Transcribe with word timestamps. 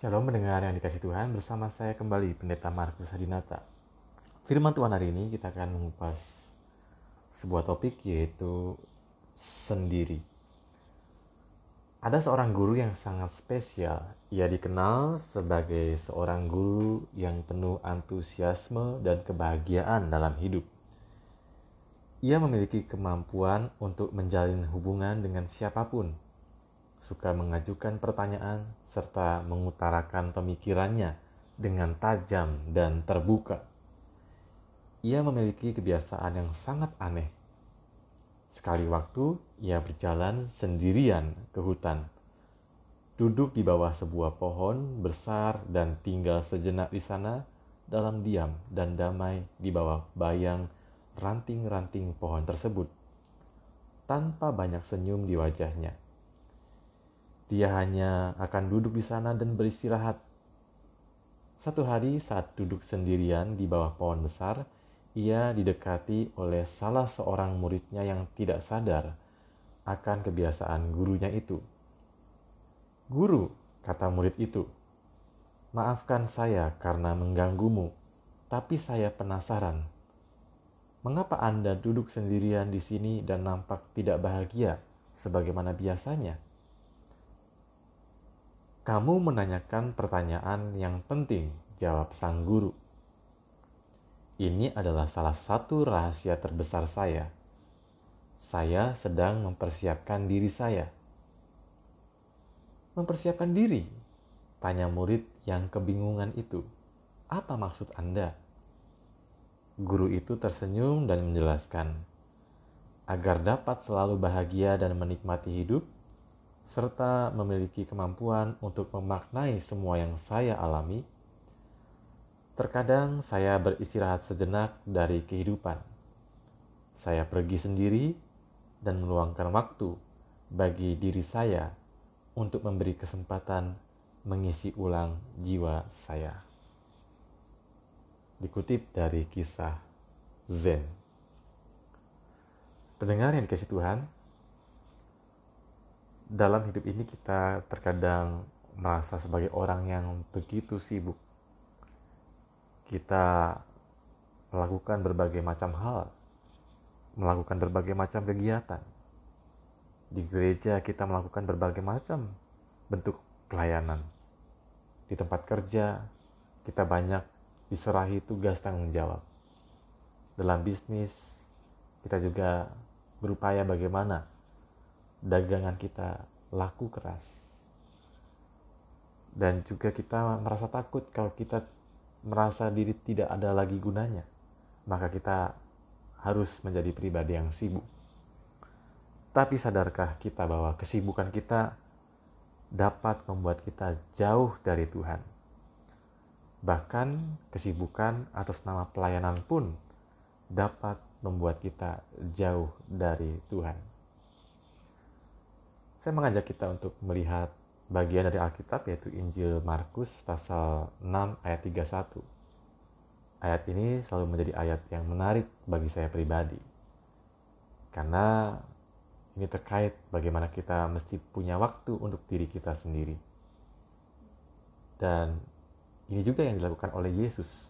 Shalom 0.00 0.32
mendengar 0.32 0.64
yang 0.64 0.72
dikasih 0.72 0.96
Tuhan 0.96 1.36
bersama 1.36 1.68
saya 1.68 1.92
kembali 1.92 2.32
Pendeta 2.32 2.72
Markus 2.72 3.12
Hadinata. 3.12 3.60
Firman 4.48 4.72
Tuhan 4.72 4.96
hari 4.96 5.12
ini 5.12 5.28
kita 5.28 5.52
akan 5.52 5.76
mengupas 5.76 6.16
sebuah 7.36 7.68
topik 7.68 8.00
yaitu 8.08 8.80
sendiri. 9.36 10.24
Ada 12.00 12.16
seorang 12.16 12.56
guru 12.56 12.80
yang 12.80 12.96
sangat 12.96 13.28
spesial. 13.36 14.00
Ia 14.32 14.48
dikenal 14.48 15.20
sebagai 15.20 15.92
seorang 16.08 16.48
guru 16.48 17.04
yang 17.12 17.44
penuh 17.44 17.76
antusiasme 17.84 19.04
dan 19.04 19.20
kebahagiaan 19.20 20.08
dalam 20.08 20.32
hidup. 20.40 20.64
Ia 22.24 22.40
memiliki 22.40 22.88
kemampuan 22.88 23.68
untuk 23.76 24.16
menjalin 24.16 24.64
hubungan 24.64 25.20
dengan 25.20 25.44
siapa 25.44 25.84
pun, 25.92 26.16
suka 27.00 27.32
mengajukan 27.32 27.96
pertanyaan, 27.96 28.64
serta 28.84 29.40
mengutarakan 29.48 30.36
pemikirannya 30.36 31.16
dengan 31.56 31.96
tajam 31.96 32.60
dan 32.72 33.04
terbuka. 33.04 33.64
Ia 35.00 35.24
memiliki 35.24 35.72
kebiasaan 35.72 36.36
yang 36.36 36.50
sangat 36.52 36.92
aneh. 37.00 37.28
Sekali 38.52 38.84
waktu, 38.84 39.40
ia 39.64 39.80
berjalan 39.80 40.52
sendirian 40.52 41.32
ke 41.56 41.60
hutan, 41.64 42.04
duduk 43.16 43.52
di 43.56 43.64
bawah 43.64 43.92
sebuah 43.92 44.36
pohon 44.36 45.00
besar 45.00 45.60
dan 45.68 45.96
tinggal 46.04 46.44
sejenak 46.44 46.92
di 46.92 47.00
sana 47.00 47.44
dalam 47.88 48.24
diam 48.24 48.52
dan 48.68 48.98
damai 48.98 49.44
di 49.56 49.72
bawah 49.72 50.04
bayang 50.16 50.68
ranting-ranting 51.20 52.16
pohon 52.16 52.42
tersebut, 52.44 52.88
tanpa 54.08 54.50
banyak 54.50 54.82
senyum 54.82 55.28
di 55.28 55.36
wajahnya. 55.36 55.92
Dia 57.50 57.74
hanya 57.82 58.38
akan 58.38 58.70
duduk 58.70 58.94
di 58.94 59.02
sana 59.02 59.34
dan 59.34 59.58
beristirahat. 59.58 60.22
Satu 61.58 61.82
hari 61.82 62.22
saat 62.22 62.54
duduk 62.54 62.78
sendirian 62.78 63.58
di 63.58 63.66
bawah 63.66 63.90
pohon 63.98 64.22
besar, 64.22 64.62
ia 65.18 65.50
didekati 65.50 66.38
oleh 66.38 66.62
salah 66.62 67.10
seorang 67.10 67.58
muridnya 67.58 68.06
yang 68.06 68.30
tidak 68.38 68.62
sadar 68.62 69.18
akan 69.82 70.22
kebiasaan 70.22 70.94
gurunya 70.94 71.26
itu. 71.34 71.58
Guru, 73.10 73.50
kata 73.82 74.06
murid 74.14 74.38
itu, 74.38 74.70
maafkan 75.74 76.30
saya 76.30 76.78
karena 76.78 77.18
mengganggumu, 77.18 77.90
tapi 78.46 78.78
saya 78.78 79.10
penasaran. 79.10 79.82
Mengapa 81.02 81.42
Anda 81.42 81.74
duduk 81.74 82.06
sendirian 82.06 82.70
di 82.70 82.78
sini 82.78 83.26
dan 83.26 83.42
nampak 83.42 83.82
tidak 83.98 84.22
bahagia 84.22 84.78
sebagaimana 85.18 85.74
biasanya? 85.74 86.38
Kamu 88.90 89.22
menanyakan 89.22 89.94
pertanyaan 89.94 90.74
yang 90.74 90.98
penting, 91.06 91.54
jawab 91.78 92.10
sang 92.10 92.42
guru. 92.42 92.74
Ini 94.34 94.74
adalah 94.74 95.06
salah 95.06 95.38
satu 95.38 95.86
rahasia 95.86 96.34
terbesar 96.34 96.90
saya. 96.90 97.30
Saya 98.42 98.98
sedang 98.98 99.46
mempersiapkan 99.46 100.26
diri 100.26 100.50
saya. 100.50 100.90
Mempersiapkan 102.98 103.54
diri? 103.54 103.86
Tanya 104.58 104.90
murid 104.90 105.22
yang 105.46 105.70
kebingungan 105.70 106.34
itu. 106.34 106.66
Apa 107.30 107.54
maksud 107.54 107.94
Anda? 107.94 108.34
Guru 109.78 110.10
itu 110.10 110.34
tersenyum 110.34 111.06
dan 111.06 111.30
menjelaskan, 111.30 111.94
agar 113.06 113.38
dapat 113.38 113.86
selalu 113.86 114.18
bahagia 114.18 114.74
dan 114.74 114.98
menikmati 114.98 115.62
hidup, 115.62 115.86
serta 116.70 117.34
memiliki 117.34 117.82
kemampuan 117.82 118.54
untuk 118.62 118.94
memaknai 118.94 119.58
semua 119.58 119.98
yang 119.98 120.14
saya 120.14 120.54
alami, 120.54 121.02
terkadang 122.54 123.26
saya 123.26 123.58
beristirahat 123.58 124.22
sejenak 124.22 124.78
dari 124.86 125.26
kehidupan. 125.26 125.82
Saya 126.94 127.26
pergi 127.26 127.58
sendiri 127.58 128.14
dan 128.78 129.02
meluangkan 129.02 129.50
waktu 129.50 129.98
bagi 130.46 130.94
diri 130.94 131.26
saya 131.26 131.74
untuk 132.38 132.62
memberi 132.62 132.94
kesempatan 132.94 133.74
mengisi 134.22 134.70
ulang 134.78 135.18
jiwa 135.42 135.82
saya. 135.90 136.38
Dikutip 138.38 138.94
dari 138.94 139.26
kisah 139.26 139.74
Zen. 140.46 140.86
Pendengar 143.00 143.34
yang 143.34 143.48
dikasih 143.48 143.66
Tuhan, 143.66 144.04
dalam 146.30 146.62
hidup 146.70 146.86
ini 146.86 147.02
kita 147.02 147.66
terkadang 147.66 148.46
merasa 148.78 149.18
sebagai 149.18 149.50
orang 149.50 149.90
yang 149.90 150.06
begitu 150.30 150.78
sibuk. 150.78 151.18
Kita 152.86 153.58
melakukan 154.54 155.02
berbagai 155.02 155.42
macam 155.42 155.74
hal, 155.74 156.06
melakukan 157.18 157.58
berbagai 157.58 157.98
macam 157.98 158.22
kegiatan. 158.22 158.78
Di 160.10 160.22
gereja 160.30 160.78
kita 160.78 161.02
melakukan 161.02 161.50
berbagai 161.50 161.82
macam 161.82 162.30
bentuk 162.86 163.18
pelayanan. 163.50 163.98
Di 165.10 165.18
tempat 165.18 165.42
kerja 165.50 165.98
kita 166.62 166.86
banyak 166.86 167.26
diserahi 167.74 168.22
tugas 168.22 168.62
tanggung 168.62 168.94
jawab. 168.94 169.22
Dalam 170.38 170.62
bisnis 170.62 171.42
kita 172.06 172.22
juga 172.22 172.70
berupaya 173.18 173.66
bagaimana 173.66 174.30
dagangan 175.20 175.76
kita 175.76 176.24
laku 176.56 176.88
keras. 176.88 177.22
Dan 179.30 179.62
juga 179.62 179.94
kita 179.94 180.42
merasa 180.42 180.66
takut 180.66 181.06
kalau 181.14 181.30
kita 181.36 181.62
merasa 182.26 182.66
diri 182.72 182.96
tidak 182.96 183.30
ada 183.30 183.54
lagi 183.54 183.78
gunanya. 183.78 184.26
Maka 184.88 185.06
kita 185.12 185.54
harus 186.26 186.60
menjadi 186.66 186.90
pribadi 186.90 187.38
yang 187.38 187.52
sibuk. 187.54 187.84
Tapi 189.30 189.54
sadarkah 189.54 190.18
kita 190.18 190.42
bahwa 190.42 190.74
kesibukan 190.74 191.30
kita 191.30 191.78
dapat 192.74 193.22
membuat 193.30 193.62
kita 193.62 193.94
jauh 194.18 194.58
dari 194.66 194.90
Tuhan? 194.90 195.22
Bahkan 196.60 197.08
kesibukan 197.54 198.26
atas 198.34 198.66
nama 198.66 198.90
pelayanan 198.90 199.38
pun 199.46 199.70
dapat 200.50 200.98
membuat 201.22 201.62
kita 201.62 202.02
jauh 202.34 202.74
dari 202.90 203.38
Tuhan 203.48 203.90
saya 206.00 206.16
mengajak 206.16 206.48
kita 206.48 206.64
untuk 206.72 206.96
melihat 207.04 207.52
bagian 207.92 208.24
dari 208.24 208.40
Alkitab 208.40 208.88
yaitu 208.88 209.12
Injil 209.12 209.60
Markus 209.60 210.08
pasal 210.24 210.88
6 211.04 211.36
ayat 211.44 211.60
31. 211.60 212.24
Ayat 213.44 213.62
ini 213.68 214.00
selalu 214.08 214.24
menjadi 214.32 214.52
ayat 214.56 214.80
yang 214.88 215.04
menarik 215.04 215.44
bagi 215.68 215.92
saya 215.92 216.08
pribadi. 216.08 216.56
Karena 217.92 218.56
ini 219.36 219.44
terkait 219.44 219.92
bagaimana 220.08 220.48
kita 220.48 220.88
mesti 220.88 221.20
punya 221.20 221.60
waktu 221.60 221.92
untuk 221.92 222.24
diri 222.32 222.48
kita 222.48 222.72
sendiri. 222.80 223.16
Dan 224.96 225.36
ini 226.08 226.24
juga 226.24 226.48
yang 226.48 226.56
dilakukan 226.56 226.96
oleh 226.96 227.12
Yesus 227.12 227.68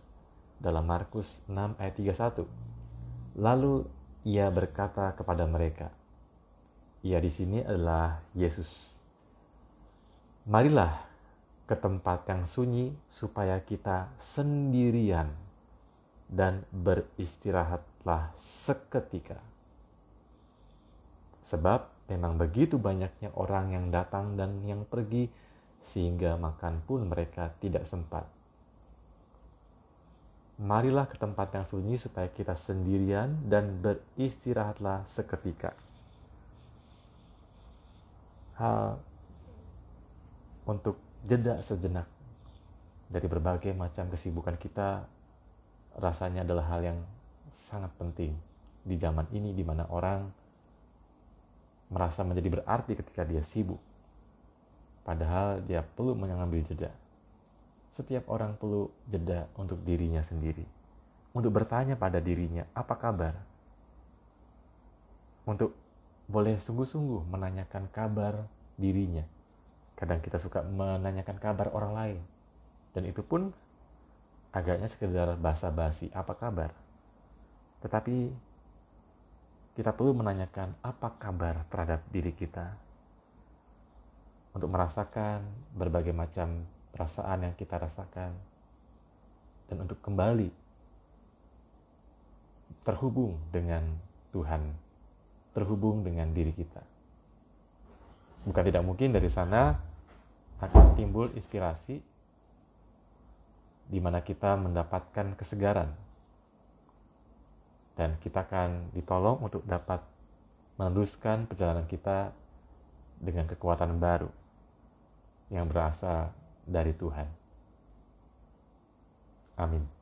dalam 0.62 0.86
Markus 0.86 1.42
6 1.50 1.82
ayat 1.82 1.94
31. 1.98 2.46
Lalu 3.42 3.86
ia 4.22 4.46
berkata 4.54 5.18
kepada 5.18 5.50
mereka, 5.50 5.90
ia 7.00 7.16
di 7.16 7.32
sini 7.32 7.64
adalah 7.64 8.20
Yesus. 8.36 8.68
Marilah 10.44 11.00
ke 11.64 11.72
tempat 11.72 12.28
yang 12.28 12.44
sunyi 12.44 12.92
supaya 13.08 13.56
kita 13.64 14.12
sendirian 14.20 15.32
dan 16.28 16.66
beristirahatlah 16.74 18.36
seketika. 18.36 19.40
Sebab 21.48 21.88
memang 22.12 22.36
begitu 22.36 22.76
banyaknya 22.76 23.32
orang 23.32 23.72
yang 23.72 23.86
datang 23.88 24.36
dan 24.36 24.60
yang 24.68 24.84
pergi 24.84 25.32
sehingga 25.80 26.36
makan 26.36 26.84
pun 26.84 27.08
mereka 27.08 27.48
tidak 27.64 27.88
sempat. 27.88 28.28
Marilah 30.60 31.08
ke 31.08 31.16
tempat 31.16 31.48
yang 31.56 31.64
sunyi 31.64 31.96
supaya 31.96 32.28
kita 32.28 32.52
sendirian 32.52 33.48
dan 33.48 33.80
beristirahatlah 33.80 35.08
seketika 35.08 35.72
hal 38.60 39.00
untuk 40.68 41.00
jeda 41.24 41.64
sejenak 41.64 42.04
dari 43.08 43.26
berbagai 43.26 43.72
macam 43.72 44.12
kesibukan 44.12 44.54
kita 44.60 45.08
rasanya 45.96 46.44
adalah 46.46 46.68
hal 46.70 46.80
yang 46.84 46.98
sangat 47.50 47.90
penting 47.98 48.36
di 48.84 48.94
zaman 49.00 49.26
ini 49.34 49.50
di 49.56 49.64
mana 49.66 49.88
orang 49.90 50.30
merasa 51.90 52.22
menjadi 52.22 52.60
berarti 52.60 52.94
ketika 52.94 53.26
dia 53.26 53.42
sibuk. 53.42 53.82
Padahal 55.02 55.58
dia 55.66 55.82
perlu 55.82 56.14
mengambil 56.14 56.62
jeda. 56.62 56.94
Setiap 57.90 58.30
orang 58.30 58.54
perlu 58.54 58.86
jeda 59.10 59.50
untuk 59.58 59.82
dirinya 59.82 60.22
sendiri. 60.22 60.62
Untuk 61.34 61.50
bertanya 61.50 61.98
pada 61.98 62.22
dirinya 62.22 62.62
apa 62.70 62.94
kabar? 62.94 63.34
Untuk 65.42 65.74
boleh 66.30 66.62
sungguh-sungguh 66.62 67.26
menanyakan 67.26 67.90
kabar 67.90 68.46
dirinya. 68.78 69.26
kadang 69.98 70.24
kita 70.24 70.40
suka 70.40 70.64
menanyakan 70.64 71.36
kabar 71.36 71.68
orang 71.76 71.92
lain. 71.92 72.20
Dan 72.96 73.04
itu 73.04 73.20
pun 73.20 73.52
agaknya 74.48 74.88
sekedar 74.88 75.36
basa-basi 75.36 76.08
apa 76.16 76.32
kabar? 76.40 76.72
Tetapi 77.84 78.32
kita 79.76 79.92
perlu 79.92 80.16
menanyakan 80.16 80.72
apa 80.80 81.20
kabar 81.20 81.68
terhadap 81.68 82.00
diri 82.08 82.32
kita? 82.32 82.72
Untuk 84.56 84.72
merasakan 84.72 85.44
berbagai 85.76 86.16
macam 86.16 86.64
perasaan 86.96 87.52
yang 87.52 87.54
kita 87.60 87.76
rasakan. 87.76 88.32
Dan 89.68 89.84
untuk 89.84 90.00
kembali 90.00 90.48
terhubung 92.88 93.36
dengan 93.52 93.84
Tuhan, 94.32 94.89
terhubung 95.60 96.00
dengan 96.00 96.32
diri 96.32 96.56
kita. 96.56 96.80
Bukan 98.48 98.64
tidak 98.64 98.80
mungkin 98.80 99.12
dari 99.12 99.28
sana 99.28 99.76
akan 100.64 100.96
timbul 100.96 101.28
inspirasi 101.36 102.00
di 103.92 103.98
mana 104.00 104.24
kita 104.24 104.56
mendapatkan 104.56 105.36
kesegaran 105.36 105.92
dan 108.00 108.16
kita 108.24 108.48
akan 108.48 108.96
ditolong 108.96 109.44
untuk 109.44 109.60
dapat 109.68 110.00
meneruskan 110.80 111.44
perjalanan 111.44 111.84
kita 111.84 112.32
dengan 113.20 113.44
kekuatan 113.44 114.00
baru 114.00 114.32
yang 115.52 115.68
berasal 115.68 116.32
dari 116.64 116.96
Tuhan. 116.96 117.28
Amin. 119.60 119.99